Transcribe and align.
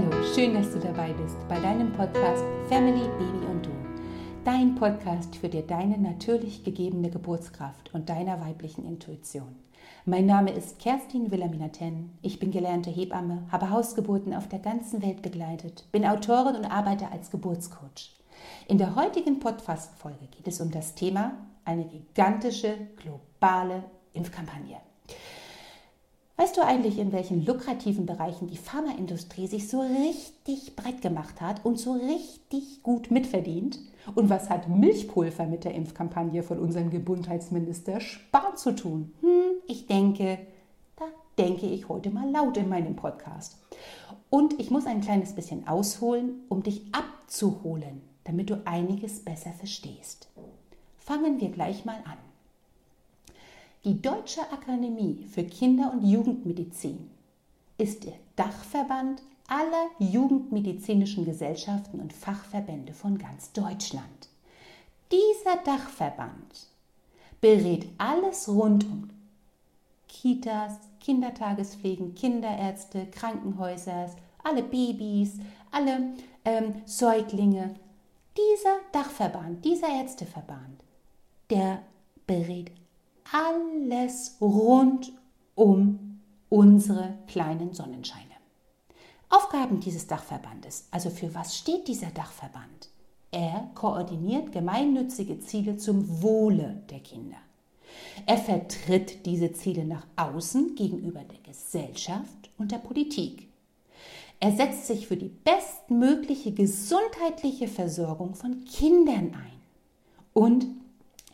Hallo, 0.00 0.22
schön, 0.34 0.54
dass 0.54 0.72
du 0.72 0.78
dabei 0.78 1.12
bist 1.12 1.36
bei 1.46 1.60
deinem 1.60 1.92
Podcast 1.92 2.42
Family, 2.70 3.06
Baby 3.18 3.46
und 3.50 3.66
Du. 3.66 3.70
Dein 4.44 4.74
Podcast 4.74 5.36
für 5.36 5.50
dir 5.50 5.60
deine 5.60 5.98
natürlich 5.98 6.64
gegebene 6.64 7.10
Geburtskraft 7.10 7.92
und 7.92 8.08
deiner 8.08 8.40
weiblichen 8.40 8.86
Intuition. 8.86 9.56
Mein 10.06 10.24
Name 10.24 10.52
ist 10.52 10.78
Kerstin 10.78 11.30
Wilhelmina 11.30 11.68
Ten. 11.68 12.12
Ich 12.22 12.38
bin 12.38 12.50
gelernte 12.50 12.88
Hebamme, 12.88 13.46
habe 13.52 13.68
Hausgeburten 13.68 14.32
auf 14.32 14.48
der 14.48 14.60
ganzen 14.60 15.02
Welt 15.02 15.20
begleitet, 15.20 15.84
bin 15.92 16.06
Autorin 16.06 16.56
und 16.56 16.64
arbeite 16.64 17.12
als 17.12 17.30
Geburtscoach. 17.30 18.16
In 18.68 18.78
der 18.78 18.94
heutigen 18.94 19.38
Podcast-Folge 19.38 20.28
geht 20.30 20.48
es 20.48 20.62
um 20.62 20.70
das 20.70 20.94
Thema 20.94 21.32
eine 21.66 21.84
gigantische 21.84 22.74
globale 22.96 23.84
Impfkampagne. 24.14 24.78
Weißt 26.40 26.56
du 26.56 26.62
eigentlich, 26.64 26.98
in 26.98 27.12
welchen 27.12 27.44
lukrativen 27.44 28.06
Bereichen 28.06 28.46
die 28.46 28.56
Pharmaindustrie 28.56 29.46
sich 29.46 29.68
so 29.68 29.82
richtig 29.82 30.74
breit 30.74 31.02
gemacht 31.02 31.42
hat 31.42 31.66
und 31.66 31.78
so 31.78 31.92
richtig 31.92 32.82
gut 32.82 33.10
mitverdient? 33.10 33.78
Und 34.14 34.30
was 34.30 34.48
hat 34.48 34.66
Milchpulver 34.66 35.44
mit 35.44 35.64
der 35.64 35.74
Impfkampagne 35.74 36.42
von 36.42 36.58
unserem 36.58 36.88
Gesundheitsminister 36.88 38.00
Spahn 38.00 38.56
zu 38.56 38.74
tun? 38.74 39.12
Hm, 39.20 39.50
ich 39.66 39.86
denke, 39.86 40.38
da 40.96 41.04
denke 41.36 41.66
ich 41.66 41.90
heute 41.90 42.08
mal 42.08 42.30
laut 42.30 42.56
in 42.56 42.70
meinem 42.70 42.96
Podcast. 42.96 43.58
Und 44.30 44.58
ich 44.58 44.70
muss 44.70 44.86
ein 44.86 45.02
kleines 45.02 45.34
bisschen 45.34 45.68
ausholen, 45.68 46.40
um 46.48 46.62
dich 46.62 46.86
abzuholen, 46.92 48.00
damit 48.24 48.48
du 48.48 48.62
einiges 48.64 49.20
besser 49.20 49.52
verstehst. 49.52 50.30
Fangen 50.96 51.38
wir 51.38 51.50
gleich 51.50 51.84
mal 51.84 51.98
an. 52.06 52.29
Die 53.84 54.02
Deutsche 54.02 54.42
Akademie 54.52 55.26
für 55.32 55.42
Kinder- 55.42 55.90
und 55.90 56.04
Jugendmedizin 56.04 57.08
ist 57.78 58.04
der 58.04 58.12
Dachverband 58.36 59.22
aller 59.48 59.86
jugendmedizinischen 59.98 61.24
Gesellschaften 61.24 61.98
und 61.98 62.12
Fachverbände 62.12 62.92
von 62.92 63.16
ganz 63.16 63.52
Deutschland. 63.52 64.28
Dieser 65.10 65.56
Dachverband 65.64 66.66
berät 67.40 67.88
alles 67.96 68.50
rund 68.50 68.84
um 68.84 69.08
Kitas, 70.08 70.74
Kindertagespflegen, 71.00 72.14
Kinderärzte, 72.14 73.06
Krankenhäuser, 73.06 74.10
alle 74.44 74.62
Babys, 74.62 75.38
alle 75.70 76.12
ähm, 76.44 76.82
Säuglinge. 76.84 77.76
Dieser 78.36 78.76
Dachverband, 78.92 79.64
dieser 79.64 79.88
Ärzteverband, 79.88 80.84
der 81.48 81.82
berät 82.26 82.72
alles 83.32 84.36
rund 84.40 85.12
um 85.54 86.20
unsere 86.48 87.18
kleinen 87.26 87.72
Sonnenscheine. 87.72 88.24
Aufgaben 89.28 89.80
dieses 89.80 90.06
Dachverbandes, 90.06 90.88
also 90.90 91.10
für 91.10 91.34
was 91.34 91.56
steht 91.56 91.86
dieser 91.86 92.10
Dachverband? 92.10 92.88
Er 93.30 93.70
koordiniert 93.74 94.50
gemeinnützige 94.50 95.38
Ziele 95.38 95.76
zum 95.76 96.22
Wohle 96.22 96.82
der 96.90 96.98
Kinder. 96.98 97.36
Er 98.26 98.38
vertritt 98.38 99.24
diese 99.26 99.52
Ziele 99.52 99.84
nach 99.84 100.06
außen 100.16 100.74
gegenüber 100.74 101.20
der 101.20 101.38
Gesellschaft 101.38 102.50
und 102.58 102.72
der 102.72 102.78
Politik. 102.78 103.48
Er 104.40 104.52
setzt 104.52 104.86
sich 104.86 105.06
für 105.06 105.16
die 105.16 105.28
bestmögliche 105.28 106.52
gesundheitliche 106.52 107.68
Versorgung 107.68 108.34
von 108.34 108.64
Kindern 108.64 109.34
ein 109.34 109.60
und 110.32 110.66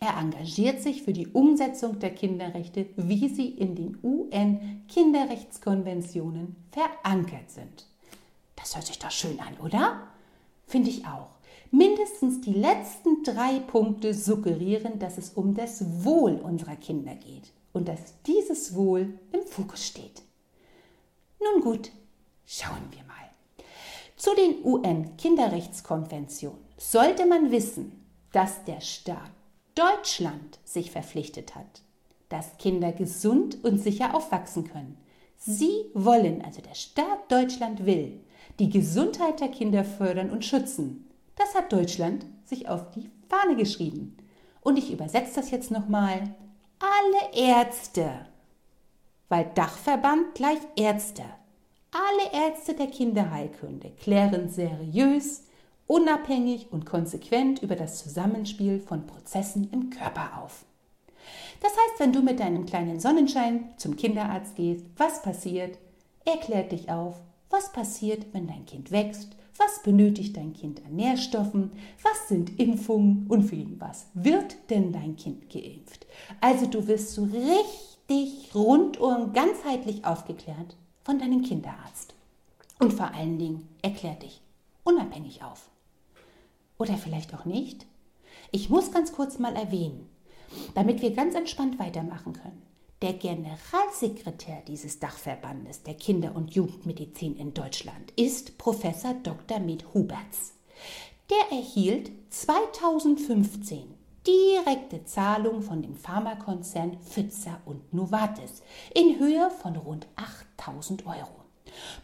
er 0.01 0.17
engagiert 0.19 0.83
sich 0.83 1.03
für 1.03 1.13
die 1.13 1.27
Umsetzung 1.29 1.99
der 1.99 2.15
Kinderrechte, 2.15 2.87
wie 2.97 3.29
sie 3.29 3.49
in 3.49 3.75
den 3.75 3.99
UN-Kinderrechtskonventionen 4.03 6.57
verankert 6.71 7.51
sind. 7.51 7.87
Das 8.57 8.75
hört 8.75 8.87
sich 8.87 8.99
doch 8.99 9.11
schön 9.11 9.41
an, 9.41 9.57
oder? 9.65 10.09
Finde 10.67 10.91
ich 10.91 11.07
auch. 11.07 11.31
Mindestens 11.71 12.43
die 12.43 12.53
letzten 12.53 13.23
drei 13.23 13.61
Punkte 13.61 14.13
suggerieren, 14.15 14.99
dass 14.99 15.17
es 15.19 15.31
um 15.31 15.55
das 15.55 16.05
Wohl 16.05 16.35
unserer 16.37 16.77
Kinder 16.77 17.15
geht 17.15 17.53
und 17.73 17.89
dass 17.89 18.21
dieses 18.27 18.75
Wohl 18.75 19.19
im 19.33 19.41
Fokus 19.43 19.87
steht. 19.87 20.23
Nun 21.41 21.63
gut, 21.63 21.91
schauen 22.45 22.83
wir 22.91 23.05
mal. 23.05 23.15
Zu 24.17 24.35
den 24.35 24.63
UN-Kinderrechtskonventionen 24.65 26.59
sollte 26.77 27.25
man 27.27 27.51
wissen, 27.51 28.05
dass 28.33 28.65
der 28.65 28.81
Staat 28.81 29.31
Deutschland 29.77 30.59
sich 30.65 30.91
verpflichtet 30.91 31.55
hat, 31.55 31.83
dass 32.31 32.57
Kinder 32.57 32.93
gesund 32.93 33.63
und 33.63 33.79
sicher 33.79 34.15
aufwachsen 34.15 34.65
können. 34.65 34.97
Sie 35.37 35.85
wollen, 35.93 36.43
also 36.43 36.63
der 36.63 36.75
Staat 36.75 37.31
Deutschland 37.31 37.85
will, 37.85 38.21
die 38.59 38.71
Gesundheit 38.71 39.41
der 39.41 39.49
Kinder 39.49 39.85
fördern 39.85 40.31
und 40.31 40.47
schützen. 40.47 41.11
Das 41.37 41.55
hat 41.55 41.71
Deutschland 41.73 42.25
sich 42.45 42.69
auf 42.69 42.91
die 42.93 43.11
Fahne 43.29 43.55
geschrieben. 43.55 44.17
Und 44.63 44.79
ich 44.79 44.91
übersetze 44.91 45.35
das 45.35 45.51
jetzt 45.51 45.71
nochmal. 45.71 46.35
Alle 46.79 47.35
Ärzte, 47.35 48.27
weil 49.29 49.51
Dachverband 49.55 50.35
gleich 50.35 50.59
Ärzte. 50.77 51.25
Alle 51.93 52.47
Ärzte 52.47 52.73
der 52.73 52.87
Kinderheilkunde 52.87 53.91
klären 53.91 54.49
seriös, 54.49 55.46
unabhängig 55.87 56.73
und 56.73 56.87
konsequent 56.87 57.63
über 57.63 57.77
das 57.77 58.03
Zusammenspiel 58.03 58.81
von 58.81 59.07
Prozessen 59.07 59.71
im 59.73 59.91
Körper 59.91 60.43
auf. 60.43 60.65
Das 61.61 61.73
heißt, 61.73 62.01
wenn 62.01 62.13
du 62.13 62.23
mit 62.23 62.41
deinem 62.41 62.67
kleinen 62.67 63.01
Sonnenschein 63.01 63.71
zum 63.77 63.97
Kinderarzt 63.97 64.57
gehst, 64.57 64.87
was 64.97 65.23
passiert? 65.23 65.79
Er 66.25 66.37
klärt 66.39 66.73
dich 66.73 66.91
auf, 66.91 67.21
was 67.51 67.73
passiert, 67.73 68.27
wenn 68.33 68.47
dein 68.47 68.67
Kind 68.67 68.91
wächst, 68.91 69.37
was 69.59 69.83
benötigt 69.83 70.37
dein 70.37 70.53
Kind 70.53 70.85
an 70.85 70.97
Nährstoffen, 70.97 71.73
was 72.03 72.29
sind 72.29 72.59
Impfungen 72.61 73.27
und 73.29 73.45
für 73.45 73.65
was 73.79 74.07
wird 74.15 74.57
denn 74.71 74.93
dein 74.93 75.17
Kind 75.17 75.49
geimpft. 75.49 76.07
Also 76.41 76.67
du 76.67 76.87
wirst 76.87 77.13
so 77.13 77.25
richtig 77.25 78.55
rundum 78.55 79.33
ganzheitlich 79.33 80.05
aufgeklärt 80.05 80.77
von 81.05 81.19
deinem 81.19 81.43
Kinderarzt. 81.43 82.15
Und 82.79 82.93
vor 82.93 83.15
allen 83.15 83.39
Dingen 83.39 83.69
erklärt 83.81 84.23
dich 84.23 84.43
unabhängig 84.85 85.43
auf. 85.43 85.71
Oder 86.79 86.97
vielleicht 86.97 87.35
auch 87.35 87.45
nicht? 87.45 87.87
Ich 88.53 88.71
muss 88.71 88.93
ganz 88.93 89.13
kurz 89.13 89.39
mal 89.39 89.57
erwähnen, 89.57 90.09
damit 90.75 91.03
wir 91.03 91.13
ganz 91.13 91.35
entspannt 91.35 91.79
weitermachen 91.79 92.33
können. 92.33 92.63
Der 93.03 93.13
Generalsekretär 93.13 94.63
dieses 94.67 94.99
Dachverbandes 94.99 95.83
der 95.83 95.95
Kinder- 95.95 96.35
und 96.35 96.55
Jugendmedizin 96.55 97.37
in 97.37 97.53
Deutschland 97.53 98.13
ist 98.17 98.57
Professor 98.57 99.15
Dr. 99.15 99.61
Med 99.61 99.93
Huberts. 99.93 100.55
Der 101.29 101.59
erhielt 101.59 102.11
2015 102.31 103.95
direkte 104.27 105.05
Zahlung 105.05 105.63
von 105.63 105.83
dem 105.83 105.97
Pharmakonzern 105.97 106.99
Pfizer 107.01 107.61
und 107.65 107.93
Novartis 107.93 108.63
in 108.95 109.19
Höhe 109.19 109.51
von 109.51 109.77
rund 109.77 110.07
8000 110.17 111.07
Euro. 111.07 111.46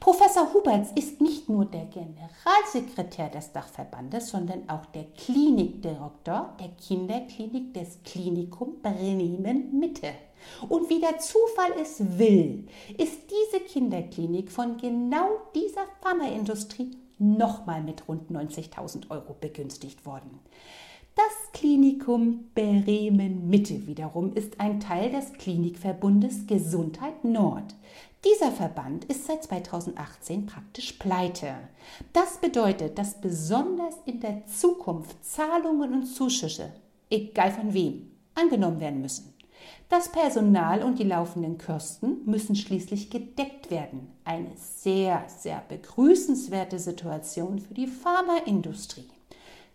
Professor 0.00 0.52
Huberts 0.52 0.90
ist 0.94 1.20
nicht 1.20 1.48
nur 1.48 1.64
der 1.64 1.86
Generalsekretär 1.86 3.28
des 3.28 3.52
Dachverbandes, 3.52 4.28
sondern 4.30 4.68
auch 4.68 4.86
der 4.86 5.04
Klinikdirektor 5.16 6.54
der 6.58 6.68
Kinderklinik 6.80 7.74
des 7.74 8.02
Klinikum 8.04 8.80
Bremen 8.82 9.78
Mitte. 9.78 10.12
Und 10.68 10.90
wie 10.90 11.00
der 11.00 11.18
Zufall 11.18 11.72
es 11.80 12.18
will, 12.18 12.66
ist 12.98 13.30
diese 13.30 13.64
Kinderklinik 13.64 14.50
von 14.50 14.76
genau 14.76 15.28
dieser 15.54 15.86
Pharmaindustrie 16.00 16.96
nochmal 17.18 17.82
mit 17.82 18.08
rund 18.08 18.30
90.000 18.30 19.10
Euro 19.10 19.36
begünstigt 19.40 20.04
worden. 20.04 20.40
Das 21.14 21.52
Klinikum 21.52 22.48
Bremen 22.54 23.50
Mitte 23.50 23.86
wiederum 23.86 24.32
ist 24.32 24.58
ein 24.60 24.80
Teil 24.80 25.10
des 25.10 25.34
Klinikverbundes 25.34 26.46
Gesundheit 26.46 27.22
Nord. 27.22 27.74
Dieser 28.24 28.52
Verband 28.52 29.04
ist 29.06 29.26
seit 29.26 29.42
2018 29.42 30.46
praktisch 30.46 30.92
pleite. 30.92 31.56
Das 32.12 32.36
bedeutet, 32.36 32.96
dass 32.96 33.20
besonders 33.20 33.96
in 34.06 34.20
der 34.20 34.46
Zukunft 34.46 35.24
Zahlungen 35.24 35.92
und 35.92 36.06
Zuschüsse, 36.06 36.72
egal 37.10 37.50
von 37.50 37.74
wem, 37.74 38.12
angenommen 38.36 38.78
werden 38.78 39.00
müssen. 39.00 39.34
Das 39.88 40.10
Personal 40.10 40.84
und 40.84 41.00
die 41.00 41.04
laufenden 41.04 41.58
Kosten 41.58 42.24
müssen 42.24 42.54
schließlich 42.54 43.10
gedeckt 43.10 43.72
werden. 43.72 44.08
Eine 44.24 44.52
sehr, 44.56 45.24
sehr 45.26 45.62
begrüßenswerte 45.68 46.78
Situation 46.78 47.58
für 47.58 47.74
die 47.74 47.88
Pharmaindustrie. 47.88 49.08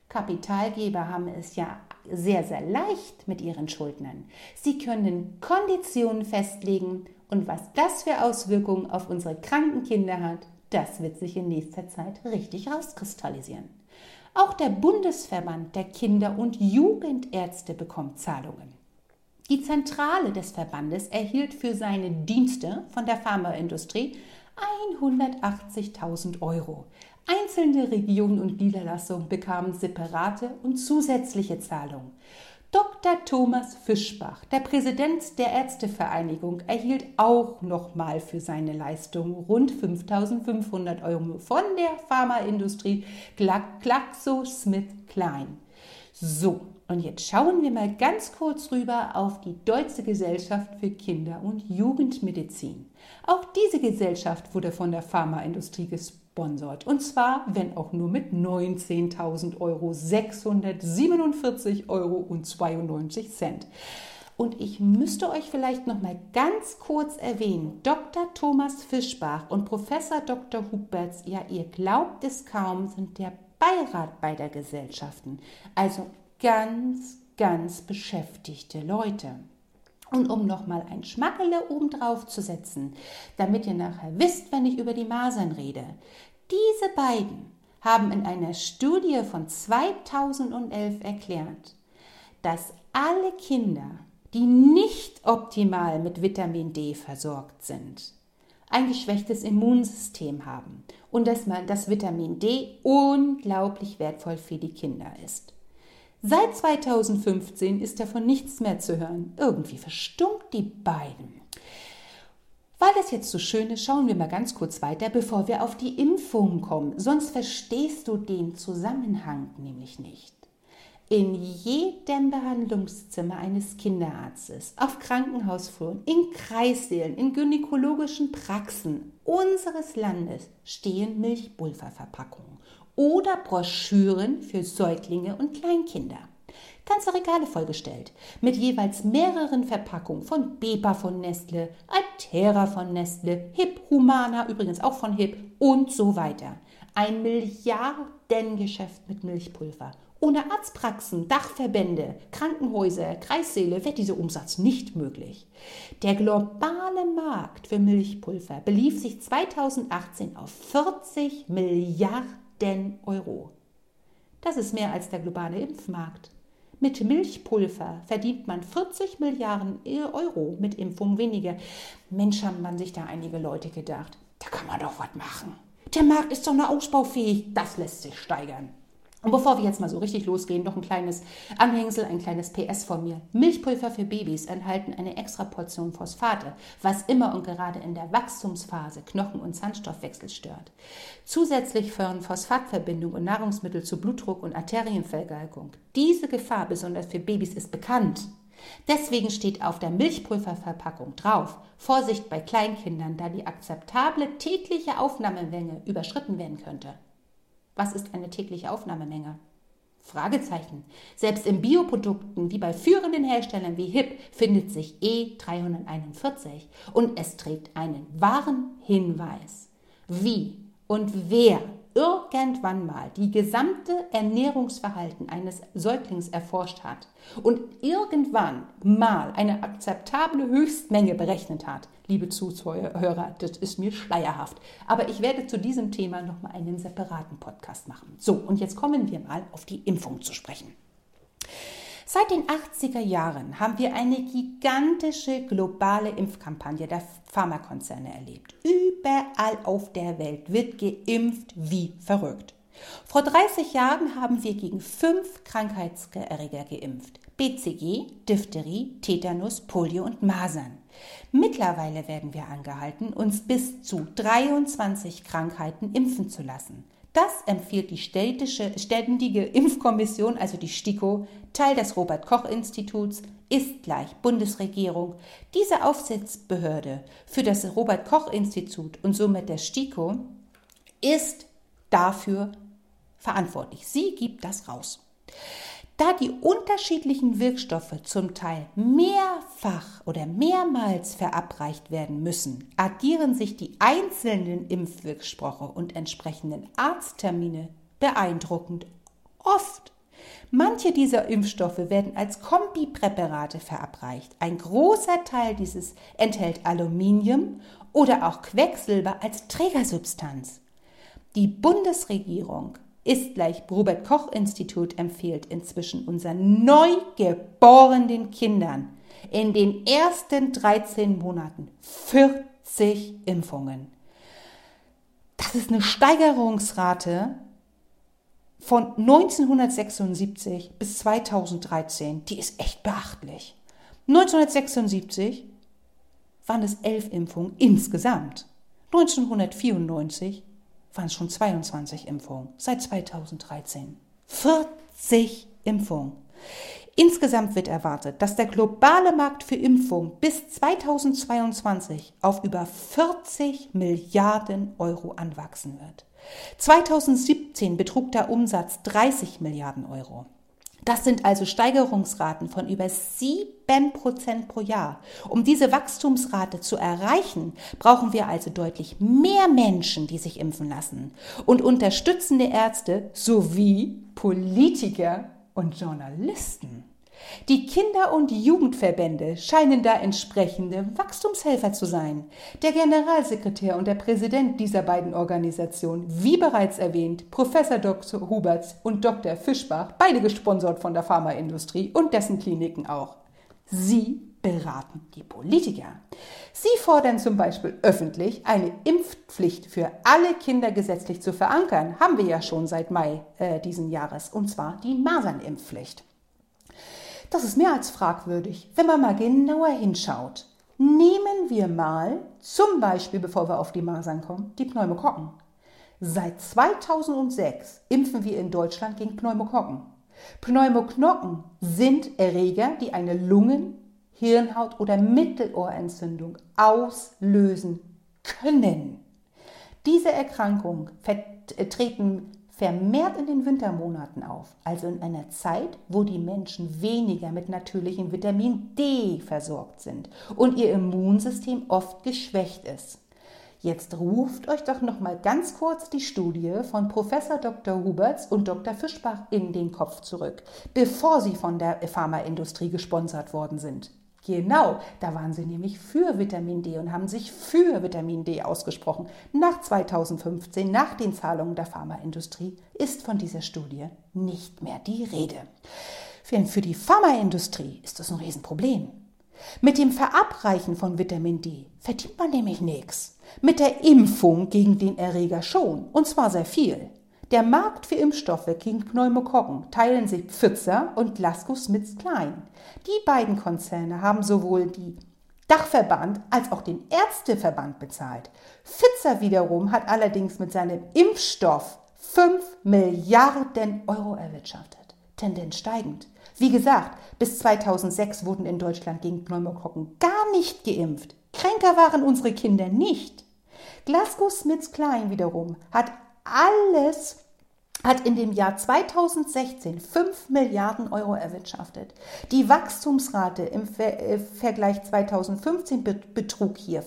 Kapitalgeber 0.08 1.10
haben 1.10 1.28
es 1.28 1.58
ja 1.58 1.82
sehr, 2.10 2.46
sehr 2.46 2.62
leicht 2.62 3.28
mit 3.28 3.42
ihren 3.42 3.68
Schuldnern. 3.68 4.24
Sie 4.56 4.78
können 4.78 5.38
Konditionen 5.42 6.24
festlegen, 6.24 7.06
und 7.30 7.48
was 7.48 7.62
das 7.74 8.04
für 8.04 8.22
Auswirkungen 8.24 8.90
auf 8.90 9.10
unsere 9.10 9.36
kranken 9.36 9.84
Kinder 9.84 10.22
hat, 10.22 10.48
das 10.70 11.02
wird 11.02 11.18
sich 11.18 11.38
in 11.38 11.48
nächster 11.48 11.88
Zeit 11.90 12.22
richtig 12.26 12.70
rauskristallisieren. 12.70 13.70
Auch 14.34 14.54
der 14.54 14.70
Bundesverband 14.70 15.76
der 15.76 15.86
Kinder- 15.86 16.38
und 16.38 16.60
Jugendärzte 16.60 17.74
bekommt 17.74 18.20
Zahlungen. 18.20 18.74
Die 19.50 19.62
Zentrale 19.62 20.32
des 20.32 20.52
Verbandes 20.52 21.08
erhielt 21.08 21.54
für 21.54 21.74
seine 21.74 22.12
Dienste 22.12 22.84
von 22.90 23.06
der 23.06 23.18
Pharmaindustrie 23.18 24.18
180.000 25.02 26.42
Euro. 26.42 26.86
Einzelne 27.26 27.92
Regionen 27.92 28.40
und 28.40 28.60
Niederlassungen 28.60 29.28
bekamen 29.28 29.74
separate 29.74 30.52
und 30.64 30.78
zusätzliche 30.78 31.60
Zahlungen. 31.60 32.12
Dr. 32.78 33.18
Thomas 33.26 33.74
Fischbach, 33.74 34.46
der 34.52 34.60
Präsident 34.60 35.40
der 35.40 35.52
Ärztevereinigung, 35.52 36.62
erhielt 36.68 37.06
auch 37.18 37.64
nochmal 37.64 38.20
für 38.20 38.40
seine 38.40 38.74
Leistung 38.74 39.46
rund 39.50 39.72
5.500 39.72 41.04
Euro 41.04 41.40
von 41.40 41.64
der 41.76 41.98
Pharmaindustrie 42.08 43.04
GlaxoSmithKline. 43.36 45.58
So, 46.14 46.62
und 46.88 47.00
jetzt 47.00 47.28
schauen 47.28 47.64
wir 47.64 47.72
mal 47.72 47.96
ganz 47.96 48.34
kurz 48.34 48.72
rüber 48.72 49.16
auf 49.16 49.42
die 49.42 49.56
Deutsche 49.66 50.04
Gesellschaft 50.04 50.76
für 50.80 50.92
Kinder- 50.92 51.42
und 51.44 51.68
Jugendmedizin. 51.68 52.86
Auch 53.26 53.44
diese 53.56 53.80
Gesellschaft 53.80 54.54
wurde 54.54 54.72
von 54.72 54.92
der 54.92 55.02
Pharmaindustrie 55.02 55.88
gesponsert. 55.88 56.27
Und 56.86 57.02
zwar, 57.02 57.46
wenn 57.48 57.76
auch 57.76 57.94
nur 57.94 58.10
mit 58.10 58.34
19.000 58.34 59.60
Euro, 59.60 59.94
647 59.94 61.90
Euro 61.90 62.16
und 62.16 62.46
92 62.46 63.32
Cent. 63.34 63.68
Und 64.38 64.62
ich 64.62 64.80
müsste 64.80 65.32
euch 65.32 65.46
vielleicht 65.50 65.88
noch 65.88 66.00
mal 66.00 66.20
ganz 66.32 66.78
kurz 66.78 67.18
erwähnen, 67.18 67.80
Dr. 67.82 68.32
Thomas 68.36 68.84
Fischbach 68.84 69.50
und 69.50 69.66
Professor 69.66 70.22
Dr. 70.22 70.64
Huberts, 70.72 71.24
ja, 71.26 71.42
ihr 71.50 71.64
glaubt 71.64 72.24
es 72.24 72.46
kaum, 72.46 72.88
sind 72.88 73.18
der 73.18 73.34
Beirat 73.58 74.22
beider 74.22 74.50
Gesellschaften. 74.50 75.40
Also 75.74 76.06
ganz, 76.40 77.18
ganz 77.36 77.82
beschäftigte 77.82 78.82
Leute. 78.82 79.40
Und 80.12 80.30
um 80.30 80.46
nochmal 80.46 80.86
ein 80.90 81.04
Schmackele 81.04 81.70
obendrauf 81.70 82.28
zu 82.28 82.42
setzen, 82.42 82.94
damit 83.36 83.66
ihr 83.66 83.74
nachher 83.74 84.12
wisst, 84.18 84.52
wenn 84.52 84.66
ich 84.66 84.78
über 84.78 84.94
die 84.94 85.04
Masern 85.04 85.52
rede. 85.52 85.84
Diese 86.50 86.94
beiden 86.96 87.52
haben 87.82 88.12
in 88.12 88.26
einer 88.26 88.54
Studie 88.54 89.22
von 89.30 89.50
2011 89.50 91.04
erklärt, 91.04 91.76
dass 92.42 92.74
alle 92.94 93.34
Kinder, 93.34 94.00
die 94.34 94.46
nicht 94.46 95.28
optimal 95.28 96.00
mit 96.00 96.22
Vitamin 96.22 96.72
D 96.72 96.94
versorgt 96.94 97.66
sind, 97.66 98.14
ein 98.70 98.88
geschwächtes 98.88 99.44
Immunsystem 99.44 100.46
haben 100.46 100.86
und 101.12 101.28
dass 101.28 101.48
man 101.48 101.68
das 101.68 101.90
Vitamin 101.90 102.40
D 102.40 102.78
unglaublich 102.84 104.00
wertvoll 104.00 104.38
für 104.38 104.58
die 104.58 104.74
Kinder 104.74 105.12
ist. 105.26 105.54
Seit 106.22 106.56
2015 106.56 107.82
ist 107.82 108.00
davon 108.00 108.26
nichts 108.26 108.60
mehr 108.60 108.80
zu 108.80 108.98
hören. 108.98 109.34
Irgendwie 109.38 109.78
verstummt 109.78 110.46
die 110.54 110.64
beiden. 110.64 111.42
Weil 112.80 112.94
das 112.96 113.10
jetzt 113.10 113.32
so 113.32 113.40
schön 113.40 113.72
ist, 113.72 113.84
schauen 113.84 114.08
wir 114.08 114.16
mal 114.16 114.28
ganz 114.28 114.54
kurz 114.54 114.84
weiter, 114.84 115.10
bevor 115.10 115.48
wir 115.48 115.64
auf 115.64 115.76
die 115.78 116.00
Impfung 116.00 116.62
kommen. 116.62 117.00
Sonst 117.00 117.32
verstehst 117.32 118.08
du 118.08 118.18
den 118.18 118.56
Zusammenhang 118.56 119.50
nämlich 119.58 119.98
nicht. 119.98 120.36
In 121.10 121.34
jedem 121.34 122.30
Behandlungszimmer 122.30 123.38
eines 123.38 123.78
Kinderarztes, 123.78 124.74
auf 124.76 125.00
Krankenhausfluren, 125.00 126.04
in 126.06 126.32
Kreissälen, 126.34 127.16
in 127.16 127.34
gynäkologischen 127.34 128.32
Praxen 128.32 129.14
unseres 129.24 129.96
Landes 129.96 130.50
stehen 130.64 131.20
Milchpulververpackungen 131.20 132.58
oder 132.96 133.38
Broschüren 133.38 134.42
für 134.44 134.64
Säuglinge 134.64 135.36
und 135.38 135.60
Kleinkinder. 135.60 136.20
Ganze 136.88 137.14
Regale 137.14 137.46
vollgestellt 137.46 138.14
mit 138.42 138.56
jeweils 138.56 139.04
mehreren 139.04 139.64
Verpackungen 139.64 140.24
von 140.24 140.58
Bepa 140.60 140.94
von 140.94 141.20
Nestle, 141.20 141.70
Altera 141.88 142.66
von 142.66 142.94
Nestle, 142.94 143.50
Hip 143.54 143.82
Humana 143.90 144.48
übrigens 144.50 144.82
auch 144.82 144.94
von 144.94 145.14
Hip 145.14 145.38
und 145.60 145.92
so 145.92 146.16
weiter. 146.16 146.58
Ein 146.94 147.22
Milliardengeschäft 147.22 149.08
mit 149.08 149.24
Milchpulver. 149.24 149.92
Ohne 150.20 150.52
Arztpraxen, 150.52 151.28
Dachverbände, 151.28 152.16
Krankenhäuser, 152.32 153.16
Kreissäle 153.18 153.86
wäre 153.86 153.94
dieser 153.94 154.18
Umsatz 154.18 154.58
nicht 154.58 154.96
möglich. 154.96 155.46
Der 156.02 156.16
globale 156.16 157.06
Markt 157.16 157.68
für 157.68 157.78
Milchpulver 157.78 158.62
belief 158.66 159.00
sich 159.00 159.22
2018 159.22 160.36
auf 160.36 160.50
40 160.50 161.50
Milliarden 161.50 162.48
Milliarden 162.60 163.00
Euro. 163.06 163.52
Das 164.42 164.58
ist 164.58 164.74
mehr 164.74 164.92
als 164.92 165.10
der 165.10 165.20
globale 165.20 165.60
Impfmarkt. 165.60 166.32
Mit 166.80 167.04
Milchpulver 167.04 168.02
verdient 168.06 168.46
man 168.48 168.62
40 168.62 169.20
Milliarden 169.20 169.80
Euro, 170.14 170.58
mit 170.60 170.76
Impfung 170.76 171.18
weniger. 171.18 171.58
Mensch, 172.12 172.44
haben 172.44 172.62
man 172.62 172.78
sich 172.78 172.94
da 172.94 173.06
einige 173.06 173.40
Leute 173.40 173.70
gedacht. 173.70 174.18
Da 174.38 174.50
kann 174.50 174.68
man 174.68 174.80
doch 174.80 175.00
was 175.00 175.16
machen. 175.16 175.56
Der 175.96 176.04
Markt 176.04 176.32
ist 176.32 176.46
doch 176.46 176.54
nur 176.54 176.70
ausbaufähig. 176.70 177.46
Das 177.54 177.78
lässt 177.78 178.04
sich 178.04 178.20
steigern. 178.20 178.70
Und 179.28 179.32
bevor 179.32 179.58
wir 179.58 179.66
jetzt 179.66 179.82
mal 179.82 179.90
so 179.90 179.98
richtig 179.98 180.26
losgehen, 180.26 180.64
noch 180.64 180.78
ein 180.78 180.82
kleines 180.82 181.22
Anhängsel, 181.58 182.06
ein 182.06 182.20
kleines 182.20 182.54
PS 182.54 182.86
von 182.86 183.04
mir. 183.04 183.20
Milchpulver 183.34 183.92
für 183.92 184.06
Babys 184.06 184.46
enthalten 184.46 184.94
eine 184.94 185.18
extra 185.18 185.44
Portion 185.44 185.92
Phosphate, 185.92 186.54
was 186.82 187.02
immer 187.08 187.36
und 187.36 187.44
gerade 187.44 187.80
in 187.80 187.94
der 187.94 188.10
Wachstumsphase 188.14 189.02
Knochen- 189.02 189.42
und 189.42 189.54
Zahnstoffwechsel 189.54 190.30
stört. 190.30 190.72
Zusätzlich 191.26 191.92
fördern 191.92 192.22
Phosphatverbindungen 192.22 193.18
und 193.18 193.26
Nahrungsmittel 193.26 193.84
zu 193.84 194.00
Blutdruck 194.00 194.44
und 194.44 194.56
Arterienvergalkung. 194.56 195.72
Diese 195.98 196.30
Gefahr, 196.30 196.66
besonders 196.66 197.08
für 197.08 197.20
Babys, 197.20 197.54
ist 197.54 197.70
bekannt. 197.70 198.22
Deswegen 198.88 199.30
steht 199.30 199.62
auf 199.62 199.78
der 199.80 199.90
Milchpulververpackung 199.90 201.18
drauf, 201.18 201.58
Vorsicht 201.76 202.30
bei 202.30 202.40
Kleinkindern, 202.40 203.18
da 203.18 203.28
die 203.28 203.46
akzeptable 203.46 204.38
tägliche 204.38 204.98
Aufnahmemenge 204.98 205.82
überschritten 205.86 206.38
werden 206.38 206.64
könnte. 206.64 206.94
Was 207.78 207.94
ist 207.94 208.14
eine 208.14 208.30
tägliche 208.30 208.72
Aufnahmemenge? 208.72 209.40
Fragezeichen. 210.02 210.84
Selbst 211.16 211.46
in 211.46 211.62
Bioprodukten, 211.62 212.50
wie 212.50 212.58
bei 212.58 212.74
führenden 212.74 213.24
Herstellern 213.24 213.78
wie 213.78 213.88
HIP, 213.88 214.20
findet 214.32 214.72
sich 214.72 214.96
E341 215.02 216.66
und 216.94 217.20
es 217.20 217.38
trägt 217.38 217.76
einen 217.76 218.08
wahren 218.18 218.72
Hinweis. 218.82 219.70
Wie 220.08 220.58
und 220.88 221.30
wer 221.30 221.62
irgendwann 221.98 222.86
mal 222.86 223.10
die 223.18 223.32
gesamte 223.32 224.06
Ernährungsverhalten 224.12 225.30
eines 225.30 225.62
Säuglings 225.74 226.30
erforscht 226.30 226.84
hat 226.84 227.08
und 227.42 227.60
irgendwann 227.82 228.68
mal 228.84 229.34
eine 229.36 229.64
akzeptable 229.64 230.48
Höchstmenge 230.48 231.16
berechnet 231.16 231.66
hat, 231.66 231.90
liebe 232.06 232.30
Zuhörer, 232.30 233.36
das 233.40 233.58
ist 233.58 233.80
mir 233.80 233.92
schleierhaft. 233.92 234.58
Aber 234.86 235.10
ich 235.10 235.22
werde 235.22 235.48
zu 235.48 235.58
diesem 235.58 235.92
Thema 235.92 236.22
nochmal 236.22 236.52
einen 236.52 236.78
separaten 236.78 237.40
Podcast 237.40 237.88
machen. 237.88 238.14
So, 238.20 238.34
und 238.34 238.60
jetzt 238.60 238.76
kommen 238.76 239.12
wir 239.12 239.20
mal 239.20 239.42
auf 239.52 239.66
die 239.66 239.80
Impfung 239.80 240.22
zu 240.22 240.34
sprechen. 240.34 240.76
Seit 242.10 242.32
den 242.32 242.48
80er 242.48 243.02
Jahren 243.02 243.60
haben 243.60 243.78
wir 243.78 243.94
eine 243.94 244.16
gigantische 244.22 245.42
globale 245.42 246.08
Impfkampagne 246.08 246.88
der 246.88 247.02
Pharmakonzerne 247.26 248.14
erlebt. 248.16 248.56
Überall 248.64 249.58
auf 249.66 249.92
der 249.92 250.18
Welt 250.18 250.50
wird 250.50 250.78
geimpft 250.78 251.54
wie 251.58 251.96
verrückt. 252.00 252.54
Vor 253.06 253.24
30 253.24 253.74
Jahren 253.74 254.16
haben 254.16 254.42
wir 254.42 254.54
gegen 254.54 254.80
fünf 254.80 255.44
Krankheitserreger 255.44 256.64
geimpft. 256.64 257.20
BCG, 257.36 258.08
Diphtherie, 258.30 259.02
Tetanus, 259.02 259.60
Polio 259.60 260.06
und 260.06 260.24
Masern. 260.24 260.78
Mittlerweile 261.34 262.08
werden 262.08 262.34
wir 262.34 262.48
angehalten, 262.48 263.12
uns 263.12 263.42
bis 263.42 263.82
zu 263.82 264.08
23 264.16 265.26
Krankheiten 265.26 265.92
impfen 265.92 266.30
zu 266.30 266.42
lassen. 266.42 266.86
Das 267.18 267.42
empfiehlt 267.48 267.90
die 267.90 267.98
städtische, 267.98 268.78
Ständige 268.78 269.44
Impfkommission, 269.44 270.38
also 270.38 270.56
die 270.56 270.68
STIKO, 270.68 271.26
Teil 271.52 271.76
des 271.76 271.98
Robert 271.98 272.24
Koch 272.28 272.46
Instituts, 272.46 273.24
ist 273.50 273.82
gleich 273.82 274.14
Bundesregierung. 274.18 275.16
Diese 275.56 275.84
Aufsichtsbehörde 275.84 277.04
für 277.26 277.42
das 277.42 277.76
Robert 277.76 278.08
Koch 278.08 278.32
Institut 278.32 279.00
und 279.02 279.16
somit 279.16 279.50
der 279.50 279.58
STIKO 279.58 280.20
ist 281.02 281.48
dafür 281.90 282.52
verantwortlich. 283.18 283.88
Sie 283.88 284.14
gibt 284.14 284.44
das 284.44 284.68
raus. 284.68 285.00
Da 285.98 286.14
die 286.14 286.30
unterschiedlichen 286.30 287.40
Wirkstoffe 287.40 288.04
zum 288.04 288.36
Teil 288.36 288.68
mehrfach 288.76 290.06
oder 290.06 290.28
mehrmals 290.28 291.16
verabreicht 291.16 291.90
werden 291.90 292.22
müssen, 292.22 292.70
addieren 292.78 293.34
sich 293.34 293.58
die 293.58 293.72
einzelnen 293.80 294.68
Impfwirkstoffe 294.68 295.76
und 295.76 295.96
entsprechenden 295.96 296.70
Arzttermine 296.76 297.70
beeindruckend 298.00 298.86
oft. 299.40 299.92
Manche 300.52 300.92
dieser 300.92 301.28
Impfstoffe 301.30 301.90
werden 301.90 302.16
als 302.16 302.42
Kombipräparate 302.42 303.60
verabreicht. 303.60 304.36
Ein 304.40 304.60
großer 304.60 305.24
Teil 305.24 305.56
dieses 305.56 305.96
enthält 306.18 306.64
Aluminium 306.64 307.62
oder 307.92 308.28
auch 308.28 308.44
Quecksilber 308.44 309.24
als 309.24 309.48
Trägersubstanz. 309.48 310.62
Die 311.36 311.48
Bundesregierung 311.48 312.78
ist 313.08 313.36
gleich 313.36 313.64
Robert 313.72 314.06
Koch 314.06 314.32
Institut 314.32 315.00
empfiehlt 315.00 315.46
inzwischen 315.48 316.06
unseren 316.06 316.64
neugeborenen 316.66 318.32
Kindern 318.32 318.90
in 319.32 319.54
den 319.54 319.86
ersten 319.88 320.52
13 320.52 321.18
Monaten 321.18 321.70
40 321.82 323.16
Impfungen. 323.26 323.88
ist 325.56 325.70
eine 325.72 325.82
Steigerungsrate 325.82 327.36
von 328.60 328.96
1976 328.98 330.72
bis 330.78 331.00
2013. 331.00 332.26
Die 332.26 332.40
ist 332.40 332.60
echt 332.60 332.84
beachtlich. 332.84 333.56
1976 334.08 335.46
waren 336.46 336.64
es 336.64 336.78
elf 336.82 337.12
Impfungen 337.12 337.54
insgesamt. 337.58 338.46
1994 338.94 340.44
waren 340.94 341.06
es 341.06 341.14
schon 341.14 341.30
22 341.30 342.08
Impfungen 342.08 342.50
seit 342.58 342.82
2013. 342.82 343.98
40 344.28 345.48
Impfungen. 345.64 346.14
Insgesamt 346.96 347.56
wird 347.56 347.68
erwartet, 347.68 348.22
dass 348.22 348.36
der 348.36 348.48
globale 348.48 349.16
Markt 349.16 349.44
für 349.44 349.56
Impfungen 349.56 350.14
bis 350.20 350.50
2022 350.50 352.14
auf 352.22 352.44
über 352.44 352.66
40 352.66 353.74
Milliarden 353.74 354.74
Euro 354.80 355.12
anwachsen 355.12 355.80
wird. 355.80 356.06
2017 356.58 357.78
betrug 357.78 358.12
der 358.12 358.30
Umsatz 358.32 358.82
30 358.82 359.42
Milliarden 359.42 359.86
Euro. 359.86 360.26
Das 360.88 361.04
sind 361.04 361.26
also 361.26 361.44
Steigerungsraten 361.44 362.48
von 362.48 362.70
über 362.70 362.88
7 362.88 363.92
Prozent 363.92 364.48
pro 364.48 364.62
Jahr. 364.62 365.02
Um 365.28 365.44
diese 365.44 365.74
Wachstumsrate 365.74 366.62
zu 366.62 366.78
erreichen, 366.78 367.52
brauchen 367.78 368.14
wir 368.14 368.30
also 368.30 368.50
deutlich 368.50 368.96
mehr 369.02 369.50
Menschen, 369.50 370.08
die 370.08 370.18
sich 370.18 370.40
impfen 370.40 370.70
lassen 370.70 371.12
und 371.46 371.62
unterstützende 371.62 372.46
Ärzte 372.46 373.10
sowie 373.12 374.02
Politiker 374.16 375.26
und 375.54 375.78
Journalisten. 375.78 376.86
Die 377.50 377.66
Kinder- 377.66 378.14
und 378.14 378.32
Jugendverbände 378.32 379.38
scheinen 379.38 379.84
da 379.84 379.94
entsprechende 379.94 380.86
Wachstumshelfer 380.96 381.74
zu 381.74 381.86
sein. 381.86 382.26
Der 382.62 382.72
Generalsekretär 382.72 383.78
und 383.78 383.88
der 383.88 383.96
Präsident 383.96 384.60
dieser 384.60 384.82
beiden 384.82 385.14
Organisationen, 385.14 386.06
wie 386.10 386.38
bereits 386.38 386.80
erwähnt, 386.80 387.32
Professor 387.32 387.78
Dr. 387.78 388.30
Huberts 388.30 388.76
und 388.84 389.06
Dr. 389.06 389.36
Fischbach, 389.36 389.94
beide 389.98 390.22
gesponsert 390.22 390.80
von 390.80 390.94
der 390.94 391.04
Pharmaindustrie 391.04 391.92
und 391.94 392.14
dessen 392.14 392.40
Kliniken 392.40 392.88
auch. 392.88 393.16
Sie 393.66 394.22
beraten 394.42 395.08
die 395.16 395.24
Politiker. 395.24 396.02
Sie 396.54 396.78
fordern 396.80 397.20
zum 397.20 397.38
Beispiel 397.38 397.78
öffentlich, 397.82 398.46
eine 398.46 398.72
Impfpflicht 398.86 399.66
für 399.66 399.92
alle 400.04 400.34
Kinder 400.36 400.72
gesetzlich 400.72 401.22
zu 401.22 401.34
verankern. 401.34 402.00
Haben 402.00 402.18
wir 402.18 402.26
ja 402.26 402.42
schon 402.42 402.66
seit 402.66 402.90
Mai 402.90 403.22
äh, 403.38 403.60
diesen 403.60 403.90
Jahres, 403.90 404.30
und 404.30 404.48
zwar 404.48 404.80
die 404.84 404.96
Masernimpfpflicht. 404.96 406.04
Das 407.30 407.44
ist 407.44 407.58
mehr 407.58 407.74
als 407.74 407.90
fragwürdig, 407.90 408.72
wenn 408.76 408.86
man 408.86 409.02
mal 409.02 409.16
genauer 409.16 409.70
hinschaut. 409.70 410.46
Nehmen 410.78 411.50
wir 411.50 411.68
mal 411.68 412.20
zum 412.40 412.80
Beispiel, 412.80 413.20
bevor 413.20 413.50
wir 413.50 413.60
auf 413.60 413.72
die 413.72 413.82
Masern 413.82 414.22
kommen, 414.22 414.54
die 414.58 414.66
Pneumokokken. 414.66 415.30
Seit 416.00 416.40
2006 416.40 417.82
impfen 417.90 418.24
wir 418.24 418.38
in 418.40 418.52
Deutschland 418.52 418.98
gegen 418.98 419.16
Pneumokokken. 419.16 419.82
Pneumoknocken 420.42 421.44
sind 421.60 422.20
Erreger, 422.20 422.72
die 422.80 422.94
eine 422.94 423.14
Lungen-, 423.16 423.76
Hirnhaut- 424.14 424.80
oder 424.80 424.98
Mittelohrentzündung 424.98 426.38
auslösen 426.56 427.80
können. 428.24 429.04
Diese 429.86 430.12
Erkrankungen 430.12 430.90
treten 431.70 432.32
vermehrt 432.58 433.18
in 433.18 433.28
den 433.28 433.46
Wintermonaten 433.46 434.24
auf, 434.24 434.56
also 434.64 434.88
in 434.88 435.02
einer 435.04 435.30
Zeit, 435.30 435.78
wo 435.90 436.04
die 436.04 436.18
Menschen 436.18 436.82
weniger 436.82 437.32
mit 437.32 437.50
natürlichem 437.50 438.12
Vitamin 438.12 438.76
D 438.76 439.20
versorgt 439.20 439.82
sind 439.82 440.10
und 440.36 440.58
ihr 440.58 440.74
Immunsystem 440.74 441.66
oft 441.68 442.04
geschwächt 442.04 442.68
ist. 442.68 443.00
Jetzt 443.60 444.00
ruft 444.00 444.50
euch 444.50 444.64
doch 444.64 444.82
noch 444.82 445.00
mal 445.00 445.20
ganz 445.22 445.58
kurz 445.58 445.90
die 445.92 446.02
Studie 446.02 446.54
von 446.64 446.88
Professor 446.88 447.38
Dr. 447.38 447.84
Huberts 447.84 448.26
und 448.26 448.48
Dr. 448.48 448.74
Fischbach 448.74 449.28
in 449.30 449.54
den 449.54 449.72
Kopf 449.72 450.02
zurück, 450.02 450.42
bevor 450.74 451.22
sie 451.22 451.36
von 451.36 451.60
der 451.60 451.88
Pharmaindustrie 451.88 452.70
gesponsert 452.70 453.34
worden 453.34 453.60
sind. 453.60 453.92
Genau, 454.28 454.82
da 455.00 455.16
waren 455.16 455.32
sie 455.32 455.46
nämlich 455.46 455.80
für 455.80 456.20
Vitamin 456.20 456.62
D 456.62 456.78
und 456.78 456.92
haben 456.92 457.08
sich 457.08 457.32
für 457.32 457.82
Vitamin 457.82 458.26
D 458.26 458.42
ausgesprochen. 458.42 459.08
Nach 459.32 459.62
2015, 459.62 460.70
nach 460.70 460.96
den 460.96 461.14
Zahlungen 461.14 461.56
der 461.56 461.66
Pharmaindustrie, 461.66 462.58
ist 462.74 463.04
von 463.04 463.18
dieser 463.18 463.42
Studie 463.42 463.88
nicht 464.14 464.62
mehr 464.62 464.80
die 464.86 465.06
Rede. 465.06 465.38
Denn 466.30 466.46
für 466.46 466.60
die 466.60 466.74
Pharmaindustrie 466.74 467.80
ist 467.86 468.00
das 468.00 468.12
ein 468.12 468.18
Riesenproblem. 468.18 468.90
Mit 469.62 469.78
dem 469.78 469.94
Verabreichen 469.94 470.76
von 470.76 470.98
Vitamin 470.98 471.42
D 471.42 471.68
verdient 471.80 472.18
man 472.18 472.32
nämlich 472.32 472.60
nichts. 472.60 473.18
Mit 473.42 473.62
der 473.62 473.86
Impfung 473.86 474.50
gegen 474.50 474.78
den 474.78 474.98
Erreger 474.98 475.42
schon, 475.42 475.86
und 475.94 476.06
zwar 476.06 476.30
sehr 476.32 476.44
viel. 476.44 476.90
Der 477.32 477.44
Markt 477.44 477.86
für 477.86 477.96
Impfstoffe 477.96 478.50
gegen 478.60 478.86
Pneumokokken 478.86 479.70
teilen 479.70 480.08
sich 480.08 480.28
Pfizer 480.28 480.94
und 480.96 481.16
GlaxoSmithKline. 481.16 482.42
Die 482.86 483.06
beiden 483.06 483.36
Konzerne 483.38 484.02
haben 484.02 484.24
sowohl 484.24 484.68
die 484.68 484.96
Dachverband 485.50 486.22
als 486.30 486.52
auch 486.54 486.62
den 486.62 486.88
Ärzteverband 486.90 487.80
bezahlt. 487.80 488.30
Pfizer 488.64 489.20
wiederum 489.20 489.72
hat 489.72 489.90
allerdings 489.90 490.40
mit 490.40 490.54
seinem 490.54 490.84
Impfstoff 490.94 491.80
5 491.98 492.44
Milliarden 492.64 493.82
Euro 493.88 494.16
erwirtschaftet. 494.16 494.96
Tendenz 495.18 495.58
steigend. 495.58 496.08
Wie 496.38 496.52
gesagt, 496.52 496.98
bis 497.20 497.40
2006 497.40 498.26
wurden 498.26 498.46
in 498.46 498.60
Deutschland 498.60 499.02
gegen 499.02 499.26
Pneumokokken 499.26 499.98
gar 500.00 500.32
nicht 500.32 500.64
geimpft. 500.64 501.16
Kränker 501.34 501.76
waren 501.76 502.04
unsere 502.04 502.32
Kinder 502.32 502.70
nicht. 502.70 503.26
GlaxoSmithKline 503.86 505.10
wiederum 505.10 505.58
hat 505.72 505.92
alles 506.34 507.18
hat 507.84 508.06
in 508.06 508.16
dem 508.16 508.32
Jahr 508.32 508.58
2016 508.58 509.80
5 509.80 510.30
Milliarden 510.30 510.92
Euro 510.92 511.16
erwirtschaftet. 511.16 511.94
Die 512.32 512.50
Wachstumsrate 512.50 513.44
im 513.44 513.68
äh, 513.78 514.20
Vergleich 514.20 514.84
2015 514.84 515.84
betrug 515.84 516.58
hier 516.58 516.82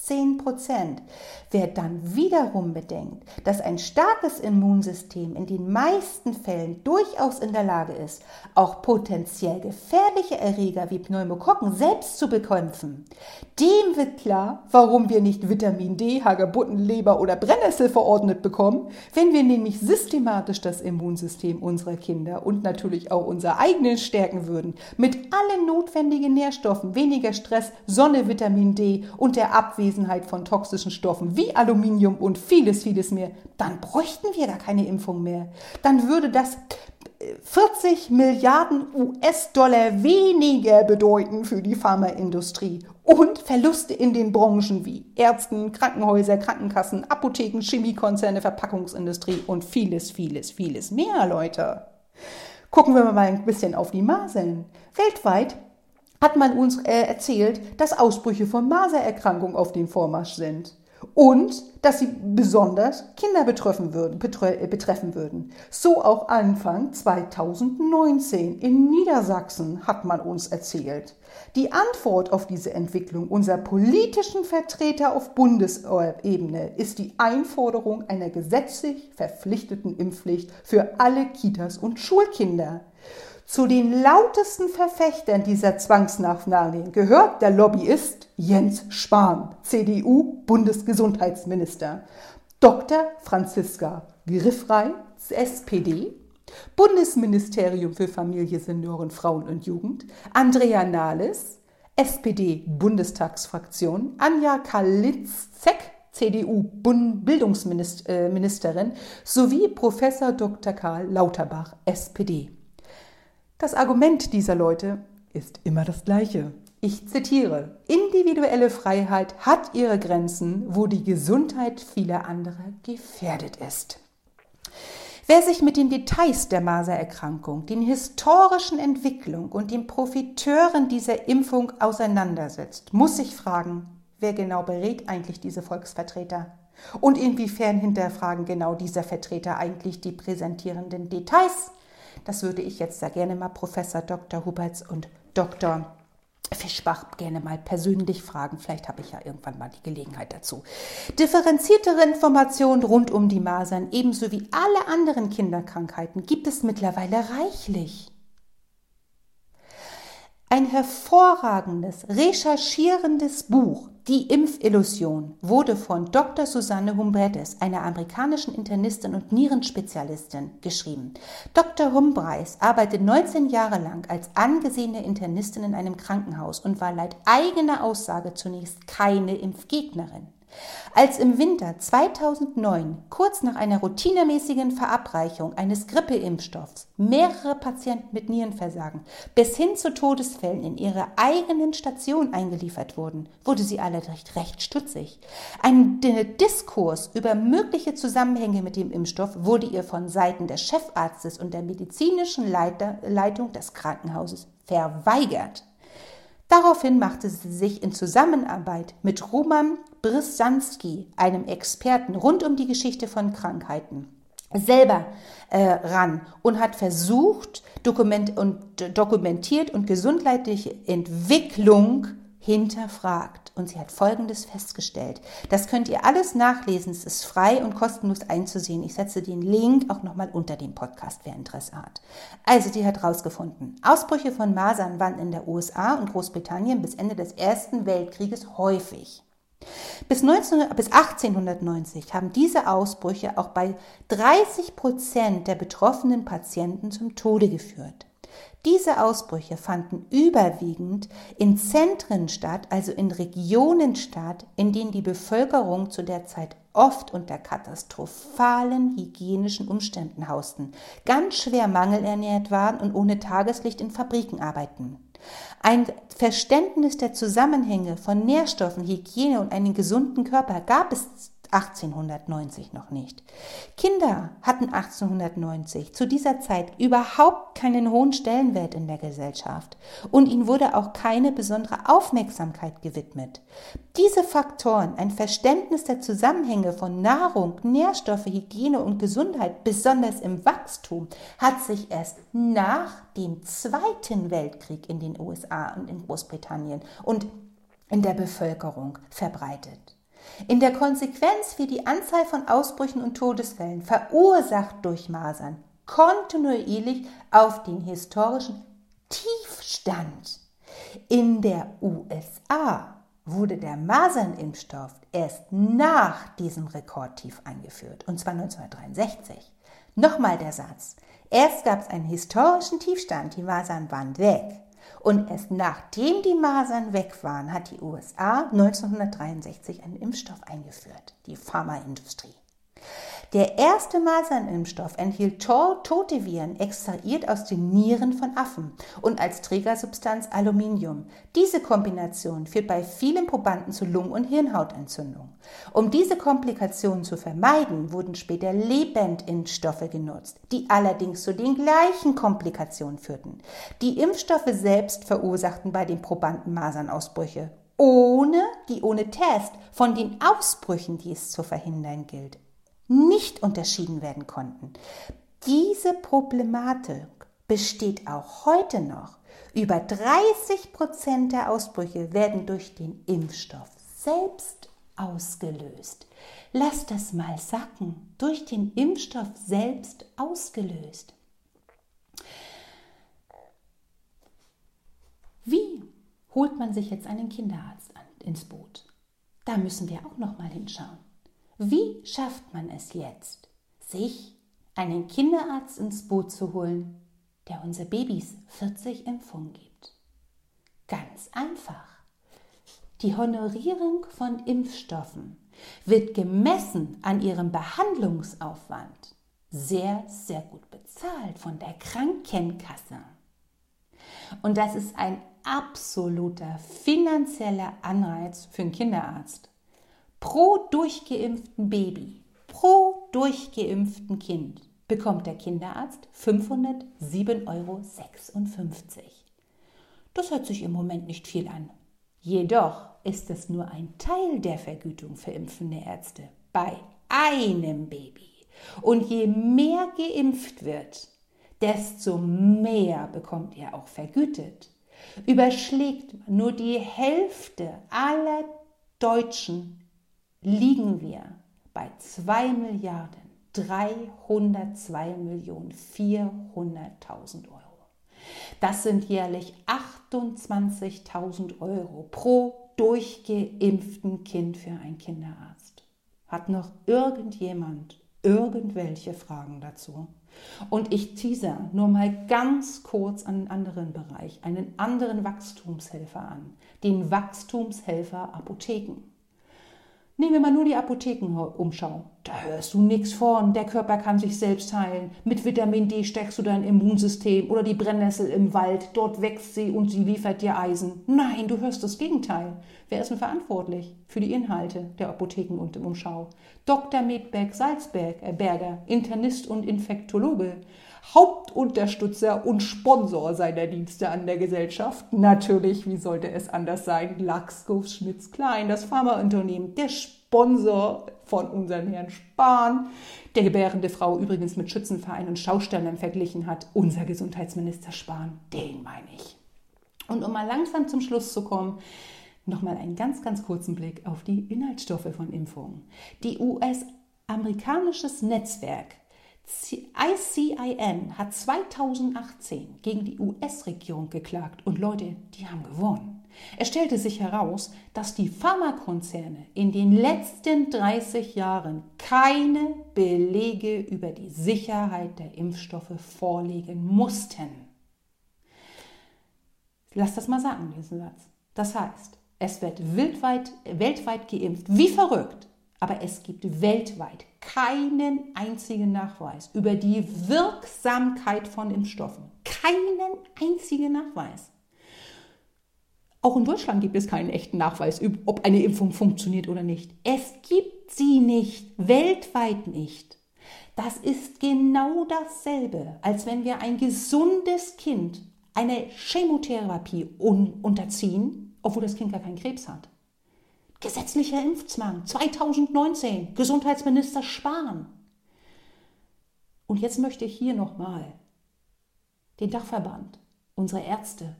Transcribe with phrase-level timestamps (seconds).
[0.00, 1.02] 10 Prozent.
[1.50, 7.64] Wer dann wiederum bedenkt, dass ein starkes Immunsystem in den meisten Fällen durchaus in der
[7.64, 8.22] Lage ist,
[8.54, 13.06] auch potenziell gefährliche Erreger wie Pneumokokken selbst zu bekämpfen,
[13.58, 19.32] dem wird klar, warum wir nicht Vitamin D, Hagebutten, Leber oder Brennnessel verordnet bekommen, wenn
[19.32, 25.16] wir nämlich systematisch das Immunsystem unserer Kinder und natürlich auch unser eigenes stärken würden, mit
[25.34, 31.36] allen notwendigen Nährstoffen, weniger Stress, Sonne, Vitamin D und der Abwesenheit Abwesenheit von toxischen Stoffen
[31.36, 35.48] wie Aluminium und vieles, vieles mehr, dann bräuchten wir gar keine Impfung mehr.
[35.82, 36.58] Dann würde das
[37.42, 45.72] 40 Milliarden US-Dollar weniger bedeuten für die Pharmaindustrie und Verluste in den Branchen wie Ärzten,
[45.72, 51.86] Krankenhäuser, Krankenkassen, Apotheken, Chemiekonzerne, Verpackungsindustrie und vieles, vieles, vieles mehr, Leute.
[52.70, 54.66] Gucken wir mal ein bisschen auf die Masern.
[54.94, 55.56] Weltweit
[56.20, 60.74] hat man uns äh, erzählt, dass Ausbrüche von Masererkrankung auf dem Vormarsch sind
[61.14, 65.52] und dass sie besonders Kinder betreffen würden, betre äh, betreffen würden.
[65.70, 71.14] So auch Anfang 2019 in Niedersachsen hat man uns erzählt.
[71.54, 79.10] Die Antwort auf diese Entwicklung unserer politischen Vertreter auf Bundesebene ist die Einforderung einer gesetzlich
[79.14, 82.80] verpflichteten Impfpflicht für alle Kitas und Schulkinder.
[83.48, 92.02] Zu den lautesten Verfechtern dieser Zwangsnachnahme gehört der Lobbyist Jens Spahn, CDU-Bundesgesundheitsminister,
[92.60, 93.04] Dr.
[93.22, 94.92] Franziska Griffrey,
[95.30, 96.12] SPD,
[96.76, 101.60] Bundesministerium für Familie, Senioren, Frauen und Jugend, Andrea Nahles,
[101.96, 105.78] SPD-Bundestagsfraktion, Anja Kalitzek,
[106.12, 108.92] CDU-Bildungsministerin,
[109.24, 110.74] sowie Professor Dr.
[110.74, 112.57] Karl Lauterbach, SPD.
[113.60, 114.98] Das Argument dieser Leute
[115.32, 116.52] ist immer das gleiche.
[116.80, 123.98] Ich zitiere, individuelle Freiheit hat ihre Grenzen, wo die Gesundheit vieler anderer gefährdet ist.
[125.26, 131.72] Wer sich mit den Details der Masererkrankung, den historischen Entwicklungen und den Profiteuren dieser Impfung
[131.80, 133.88] auseinandersetzt, muss sich fragen,
[134.20, 136.52] wer genau berät eigentlich diese Volksvertreter?
[137.00, 141.72] Und inwiefern hinterfragen genau dieser Vertreter eigentlich die präsentierenden Details?
[142.28, 144.44] Das würde ich jetzt sehr gerne mal Professor Dr.
[144.44, 145.96] Huberts und Dr.
[146.52, 148.58] Fischbach gerne mal persönlich fragen.
[148.58, 150.62] Vielleicht habe ich ja irgendwann mal die Gelegenheit dazu.
[151.18, 158.10] Differenziertere Informationen rund um die Masern, ebenso wie alle anderen Kinderkrankheiten, gibt es mittlerweile reichlich.
[160.50, 166.46] Ein hervorragendes, recherchierendes Buch, Die Impfillusion, wurde von Dr.
[166.46, 171.12] Susanne Humbredes, einer amerikanischen Internistin und Nierenspezialistin, geschrieben.
[171.52, 171.92] Dr.
[171.92, 177.84] Humbreis arbeitet 19 Jahre lang als angesehene Internistin in einem Krankenhaus und war laut eigener
[177.84, 180.28] Aussage zunächst keine Impfgegnerin.
[180.94, 189.02] Als im Winter 2009, kurz nach einer routinemäßigen Verabreichung eines Grippeimpfstoffs, mehrere Patienten mit Nierenversagen
[189.34, 195.20] bis hin zu Todesfällen in ihre eigenen Station eingeliefert wurden, wurde sie allerdings recht stutzig.
[195.62, 196.00] Ein
[196.40, 201.62] Diskurs über mögliche Zusammenhänge mit dem Impfstoff wurde ihr von Seiten des Chefarztes und der
[201.62, 205.64] medizinischen Leiter, Leitung des Krankenhauses verweigert.
[206.48, 213.08] Daraufhin machte sie sich in Zusammenarbeit mit Roman Brissanski, einem Experten rund um die Geschichte
[213.08, 214.08] von Krankheiten,
[214.52, 215.06] selber
[215.50, 218.58] äh, ran und hat versucht, dokument und,
[218.96, 222.06] dokumentiert und gesundheitliche Entwicklung
[222.38, 223.52] hinterfragt.
[223.56, 225.20] Und sie hat Folgendes festgestellt.
[225.50, 226.92] Das könnt ihr alles nachlesen.
[226.92, 228.84] Es ist frei und kostenlos einzusehen.
[228.84, 232.00] Ich setze den Link auch nochmal unter dem Podcast, wer Interesse hat.
[232.46, 237.16] Also, die hat herausgefunden, Ausbrüche von Masern waren in der USA und Großbritannien bis Ende
[237.16, 239.24] des Ersten Weltkrieges häufig.
[240.08, 243.76] Bis, 19, bis 1890 haben diese Ausbrüche auch bei
[244.08, 248.06] 30 Prozent der betroffenen Patienten zum Tode geführt.
[248.64, 255.90] Diese Ausbrüche fanden überwiegend in Zentren statt, also in Regionen statt, in denen die Bevölkerung
[255.90, 260.72] zu der Zeit oft unter katastrophalen hygienischen Umständen hausten,
[261.04, 264.96] ganz schwer mangelernährt waren und ohne Tageslicht in Fabriken arbeiten.
[265.60, 265.86] Ein
[266.16, 273.22] Verständnis der Zusammenhänge von Nährstoffen, Hygiene und einem gesunden Körper gab es 1890 noch nicht.
[273.76, 279.76] Kinder hatten 1890 zu dieser Zeit überhaupt keinen hohen Stellenwert in der Gesellschaft
[280.10, 283.40] und ihnen wurde auch keine besondere Aufmerksamkeit gewidmet.
[283.96, 291.08] Diese Faktoren, ein Verständnis der Zusammenhänge von Nahrung, Nährstoffe, Hygiene und Gesundheit, besonders im Wachstum,
[291.38, 297.26] hat sich erst nach dem Zweiten Weltkrieg in den USA und in Großbritannien und
[297.90, 299.97] in der Bevölkerung verbreitet.
[300.46, 307.64] In der Konsequenz wird die Anzahl von Ausbrüchen und Todesfällen verursacht durch Masern kontinuierlich auf
[307.64, 308.62] den historischen
[309.08, 310.40] Tiefstand.
[311.08, 319.52] In der USA wurde der Masernimpfstoff erst nach diesem Rekordtief eingeführt, und zwar 1963.
[319.94, 320.96] Nochmal der Satz.
[321.30, 324.60] Erst gab es einen historischen Tiefstand, die Masern waren weg.
[325.00, 331.36] Und erst nachdem die Masern weg waren, hat die USA 1963 einen Impfstoff eingeführt, die
[331.36, 332.34] Pharmaindustrie.
[333.34, 340.28] Der erste Masernimpfstoff enthielt tote Viren extrahiert aus den Nieren von Affen und als Trägersubstanz
[340.30, 341.04] Aluminium.
[341.36, 345.28] Diese Kombination führt bei vielen Probanden zu Lungen- und Hirnhautentzündung.
[345.74, 352.96] Um diese Komplikationen zu vermeiden, wurden später Lebendimpfstoffe genutzt, die allerdings zu den gleichen Komplikationen
[352.96, 353.40] führten.
[353.82, 360.98] Die Impfstoffe selbst verursachten bei den Probanden Masernausbrüche ohne die ohne Test von den Ausbrüchen,
[360.98, 362.38] die es zu verhindern gilt,
[362.88, 364.72] nicht unterschieden werden konnten.
[365.46, 367.06] Diese Problematik
[367.46, 369.18] besteht auch heute noch.
[369.54, 376.06] Über 30 Prozent der Ausbrüche werden durch den Impfstoff selbst ausgelöst.
[376.52, 378.14] Lass das mal sacken.
[378.18, 381.14] Durch den Impfstoff selbst ausgelöst.
[385.44, 385.82] Wie
[386.34, 388.84] holt man sich jetzt einen Kinderarzt ins Boot?
[389.44, 390.98] Da müssen wir auch noch mal hinschauen.
[391.60, 393.48] Wie schafft man es jetzt,
[393.80, 394.36] sich
[394.76, 397.00] einen Kinderarzt ins Boot zu holen,
[397.48, 399.92] der unser Babys 40 Impfungen gibt?
[400.86, 401.98] Ganz einfach.
[403.02, 405.36] Die Honorierung von Impfstoffen
[405.84, 409.16] wird gemessen an ihrem Behandlungsaufwand
[409.50, 413.02] sehr, sehr gut bezahlt von der Krankenkasse.
[414.42, 419.48] Und das ist ein absoluter finanzieller Anreiz für einen Kinderarzt.
[420.20, 427.80] Pro durchgeimpften Baby, pro durchgeimpften Kind bekommt der Kinderarzt 507,56 Euro.
[430.14, 431.70] Das hört sich im Moment nicht viel an.
[432.20, 436.76] Jedoch ist es nur ein Teil der Vergütung für impfende Ärzte bei
[437.08, 438.28] einem Baby.
[438.82, 441.08] Und je mehr geimpft wird,
[441.60, 444.70] desto mehr bekommt ihr auch vergütet.
[445.26, 448.44] Überschlägt nur die Hälfte aller
[448.98, 449.87] Deutschen,
[450.40, 451.22] liegen wir
[451.74, 457.62] bei 2 Milliarden 302 Millionen 400.000 Euro.
[458.60, 465.84] Das sind jährlich 28.000 Euro pro durchgeimpften Kind für einen Kinderarzt.
[466.28, 470.08] Hat noch irgendjemand irgendwelche Fragen dazu?
[470.70, 477.10] Und ich teaser nur mal ganz kurz einen anderen Bereich, einen anderen Wachstumshelfer an, den
[477.10, 479.02] Wachstumshelfer Apotheken.
[480.20, 482.02] Nehmen wir mal nur die Apothekenumschau.
[482.24, 483.52] Da hörst du nichts von.
[483.52, 485.12] Der Körper kann sich selbst heilen.
[485.22, 488.88] Mit Vitamin D stärkst du dein Immunsystem oder die Brennnessel im Wald.
[488.94, 491.02] Dort wächst sie und sie liefert dir Eisen.
[491.06, 492.56] Nein, du hörst das Gegenteil.
[492.88, 496.30] Wer ist denn verantwortlich für die Inhalte der Apotheken und Umschau?
[496.66, 497.02] Dr.
[497.02, 500.56] Medberg Salzberger, Internist und Infektologe.
[501.14, 505.12] Hauptunterstützer und Sponsor seiner Dienste an der Gesellschaft.
[505.12, 507.18] Natürlich, wie sollte es anders sein?
[507.18, 512.88] Laxkos Schmitz Klein, das Pharmaunternehmen, der Sponsor von unseren Herrn Spahn,
[513.34, 516.66] der gebärende Frau übrigens mit Schützenverein und Schaustellern verglichen hat.
[516.74, 519.36] Unser Gesundheitsminister Spahn, den meine ich.
[520.08, 521.78] Und um mal langsam zum Schluss zu kommen,
[522.46, 525.82] nochmal einen ganz, ganz kurzen Blick auf die Inhaltsstoffe von Impfungen.
[526.22, 528.96] Die US-amerikanisches Netzwerk
[529.50, 536.22] ICIN hat 2018 gegen die US-Regierung geklagt und Leute, die haben gewonnen.
[536.56, 544.10] Es stellte sich heraus, dass die Pharmakonzerne in den letzten 30 Jahren keine Belege über
[544.10, 547.48] die Sicherheit der Impfstoffe vorlegen mussten.
[549.94, 551.28] Lass das mal sagen, diesen Satz.
[551.54, 555.48] Das heißt, es wird weltweit, weltweit geimpft, wie verrückt,
[555.80, 562.24] aber es gibt weltweit keinen einzigen Nachweis über die Wirksamkeit von Impfstoffen.
[562.44, 562.98] Keinen
[563.40, 564.50] einzigen Nachweis.
[566.20, 569.92] Auch in Deutschland gibt es keinen echten Nachweis, ob eine Impfung funktioniert oder nicht.
[570.02, 573.16] Es gibt sie nicht, weltweit nicht.
[573.76, 578.20] Das ist genau dasselbe, als wenn wir ein gesundes Kind
[578.52, 582.88] eine Chemotherapie unterziehen, obwohl das Kind gar keinen Krebs hat.
[583.80, 587.86] Gesetzlicher Impfzwang 2019, Gesundheitsminister Spahn.
[589.68, 591.12] Und jetzt möchte ich hier nochmal
[592.40, 593.20] den Dachverband,
[593.54, 594.34] unsere Ärzte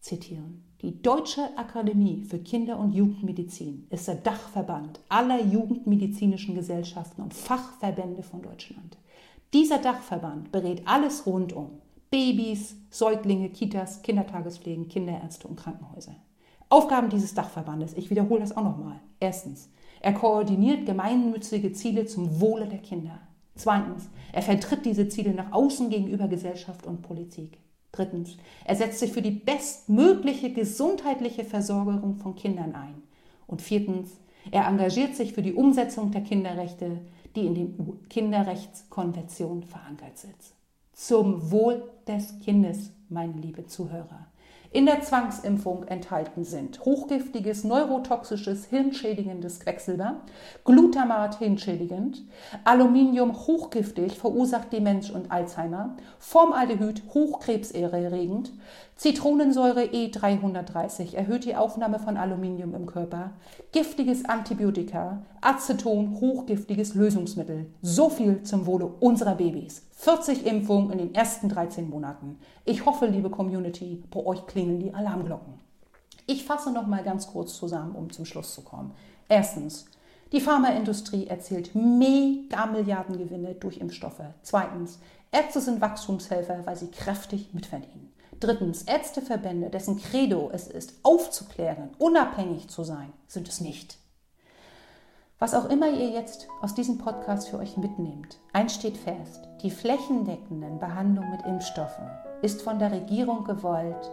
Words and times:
zitieren. 0.00 0.64
Die 0.80 1.02
Deutsche 1.02 1.56
Akademie 1.58 2.24
für 2.24 2.38
Kinder- 2.38 2.78
und 2.78 2.92
Jugendmedizin 2.92 3.86
ist 3.90 4.08
der 4.08 4.14
Dachverband 4.14 5.00
aller 5.10 5.44
jugendmedizinischen 5.44 6.54
Gesellschaften 6.54 7.20
und 7.20 7.34
Fachverbände 7.34 8.22
von 8.22 8.40
Deutschland. 8.40 8.96
Dieser 9.52 9.78
Dachverband 9.78 10.50
berät 10.50 10.88
alles 10.88 11.26
rund 11.26 11.52
um 11.52 11.82
Babys, 12.10 12.76
Säuglinge, 12.88 13.50
Kitas, 13.50 14.00
Kindertagespflegen, 14.00 14.88
Kinderärzte 14.88 15.48
und 15.48 15.56
Krankenhäuser. 15.56 16.16
Aufgaben 16.72 17.10
dieses 17.10 17.34
Dachverbandes, 17.34 17.92
ich 17.98 18.08
wiederhole 18.08 18.40
das 18.40 18.56
auch 18.56 18.64
nochmal. 18.64 18.98
Erstens, 19.20 19.68
er 20.00 20.14
koordiniert 20.14 20.86
gemeinnützige 20.86 21.72
Ziele 21.72 22.06
zum 22.06 22.40
Wohle 22.40 22.66
der 22.66 22.78
Kinder. 22.78 23.20
Zweitens, 23.56 24.08
er 24.32 24.40
vertritt 24.40 24.86
diese 24.86 25.06
Ziele 25.06 25.34
nach 25.34 25.52
außen 25.52 25.90
gegenüber 25.90 26.28
Gesellschaft 26.28 26.86
und 26.86 27.02
Politik. 27.02 27.58
Drittens, 27.92 28.38
er 28.64 28.74
setzt 28.74 29.00
sich 29.00 29.12
für 29.12 29.20
die 29.20 29.32
bestmögliche 29.32 30.50
gesundheitliche 30.50 31.44
Versorgung 31.44 32.16
von 32.16 32.36
Kindern 32.36 32.74
ein. 32.74 33.02
Und 33.46 33.60
viertens, 33.60 34.08
er 34.50 34.66
engagiert 34.66 35.14
sich 35.14 35.34
für 35.34 35.42
die 35.42 35.52
Umsetzung 35.52 36.10
der 36.10 36.22
Kinderrechte, 36.22 37.02
die 37.36 37.44
in 37.44 37.54
den 37.54 38.08
Kinderrechtskonventionen 38.08 39.64
verankert 39.64 40.16
sind. 40.16 40.36
Zum 40.94 41.50
Wohl 41.50 41.82
des 42.08 42.38
Kindes, 42.40 42.92
meine 43.10 43.34
liebe 43.34 43.66
Zuhörer 43.66 44.31
in 44.72 44.86
der 44.86 45.02
Zwangsimpfung 45.02 45.84
enthalten 45.84 46.44
sind. 46.44 46.80
Hochgiftiges, 46.84 47.62
neurotoxisches, 47.64 48.66
hirnschädigendes 48.66 49.60
Quecksilber, 49.60 50.22
Glutamat 50.64 51.38
hirnschädigend, 51.38 52.22
Aluminium 52.64 53.34
hochgiftig, 53.46 54.18
verursacht 54.18 54.72
Demenz 54.72 55.10
und 55.10 55.30
Alzheimer, 55.30 55.96
Formaldehyd 56.18 57.02
hochkrebserregend, 57.12 58.52
Zitronensäure 58.96 59.82
E330 59.86 61.14
erhöht 61.14 61.44
die 61.44 61.56
Aufnahme 61.56 61.98
von 61.98 62.16
Aluminium 62.16 62.74
im 62.74 62.86
Körper, 62.86 63.32
giftiges 63.72 64.24
Antibiotika, 64.24 65.22
Aceton 65.40 66.20
hochgiftiges 66.20 66.94
Lösungsmittel. 66.94 67.66
So 67.80 68.10
viel 68.10 68.42
zum 68.44 68.66
Wohle 68.66 68.86
unserer 69.00 69.34
Babys. 69.34 69.82
40 69.96 70.46
Impfungen 70.46 70.92
in 70.92 70.98
den 70.98 71.14
ersten 71.14 71.48
13 71.48 71.90
Monaten. 71.90 72.38
Ich 72.64 72.86
hoffe, 72.86 73.06
liebe 73.06 73.30
Community, 73.30 74.04
bei 74.10 74.24
euch 74.24 74.46
klingeln 74.46 74.78
die 74.78 74.94
Alarmglocken. 74.94 75.54
Ich 76.26 76.44
fasse 76.44 76.70
noch 76.70 76.86
mal 76.86 77.02
ganz 77.02 77.26
kurz 77.26 77.56
zusammen, 77.56 77.96
um 77.96 78.10
zum 78.10 78.24
Schluss 78.24 78.54
zu 78.54 78.62
kommen. 78.62 78.92
Erstens, 79.28 79.86
die 80.30 80.40
Pharmaindustrie 80.40 81.26
erzielt 81.26 81.74
Megamilliardengewinne 81.74 83.54
durch 83.56 83.78
Impfstoffe. 83.78 84.22
Zweitens, 84.42 85.00
Ärzte 85.32 85.60
sind 85.60 85.80
Wachstumshelfer, 85.80 86.64
weil 86.64 86.76
sie 86.76 86.90
kräftig 86.90 87.52
mitverdienen. 87.52 88.11
Drittens, 88.42 88.82
Ärzteverbände, 88.82 89.70
dessen 89.70 89.98
Credo 89.98 90.50
es 90.52 90.66
ist, 90.66 90.94
aufzuklären, 91.04 91.90
unabhängig 91.98 92.66
zu 92.66 92.82
sein, 92.82 93.12
sind 93.28 93.46
es 93.46 93.60
nicht. 93.60 93.98
Was 95.38 95.54
auch 95.54 95.70
immer 95.70 95.88
ihr 95.88 96.10
jetzt 96.10 96.48
aus 96.60 96.74
diesem 96.74 96.98
Podcast 96.98 97.48
für 97.48 97.58
euch 97.58 97.76
mitnehmt, 97.76 98.40
eins 98.52 98.74
steht 98.74 98.96
fest, 98.96 99.46
die 99.62 99.70
flächendeckenden 99.70 100.80
Behandlung 100.80 101.30
mit 101.30 101.46
Impfstoffen 101.46 102.10
ist 102.42 102.62
von 102.62 102.80
der 102.80 102.90
Regierung 102.90 103.44
gewollt 103.44 104.10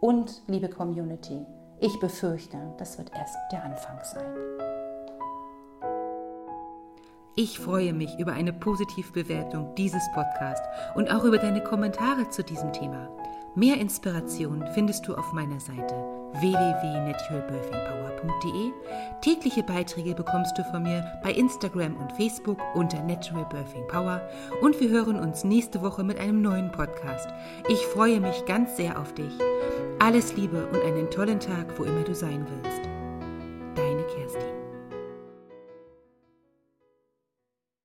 und, 0.00 0.40
liebe 0.46 0.70
Community, 0.70 1.44
ich 1.78 2.00
befürchte, 2.00 2.56
das 2.78 2.96
wird 2.96 3.12
erst 3.14 3.36
der 3.52 3.64
Anfang 3.64 3.98
sein. 4.02 4.32
Ich 7.34 7.58
freue 7.58 7.92
mich 7.92 8.18
über 8.18 8.32
eine 8.32 8.52
Positivbewertung 8.52 9.74
dieses 9.74 10.02
Podcasts 10.14 10.66
und 10.94 11.10
auch 11.10 11.24
über 11.24 11.38
deine 11.38 11.62
Kommentare 11.62 12.30
zu 12.30 12.42
diesem 12.42 12.72
Thema. 12.74 13.08
Mehr 13.54 13.78
Inspiration 13.78 14.64
findest 14.72 15.06
du 15.06 15.14
auf 15.14 15.34
meiner 15.34 15.60
Seite 15.60 15.94
www.naturalbirthingpower.de. 16.40 18.72
Tägliche 19.20 19.62
Beiträge 19.62 20.14
bekommst 20.14 20.56
du 20.56 20.64
von 20.64 20.82
mir 20.82 21.04
bei 21.22 21.32
Instagram 21.32 21.98
und 21.98 22.12
Facebook 22.12 22.56
unter 22.74 23.02
Natural 23.02 23.44
Birthing 23.44 23.86
Power 23.88 24.22
und 24.62 24.80
wir 24.80 24.88
hören 24.88 25.20
uns 25.20 25.44
nächste 25.44 25.82
Woche 25.82 26.02
mit 26.02 26.18
einem 26.18 26.40
neuen 26.40 26.72
Podcast. 26.72 27.28
Ich 27.68 27.84
freue 27.88 28.20
mich 28.20 28.46
ganz 28.46 28.78
sehr 28.78 28.98
auf 28.98 29.12
dich. 29.12 29.34
Alles 29.98 30.34
Liebe 30.34 30.66
und 30.68 30.82
einen 30.82 31.10
tollen 31.10 31.38
Tag, 31.38 31.78
wo 31.78 31.84
immer 31.84 32.04
du 32.04 32.14
sein 32.14 32.46
willst. 32.48 32.80
Deine 33.74 34.04
Kerstin. 34.04 34.51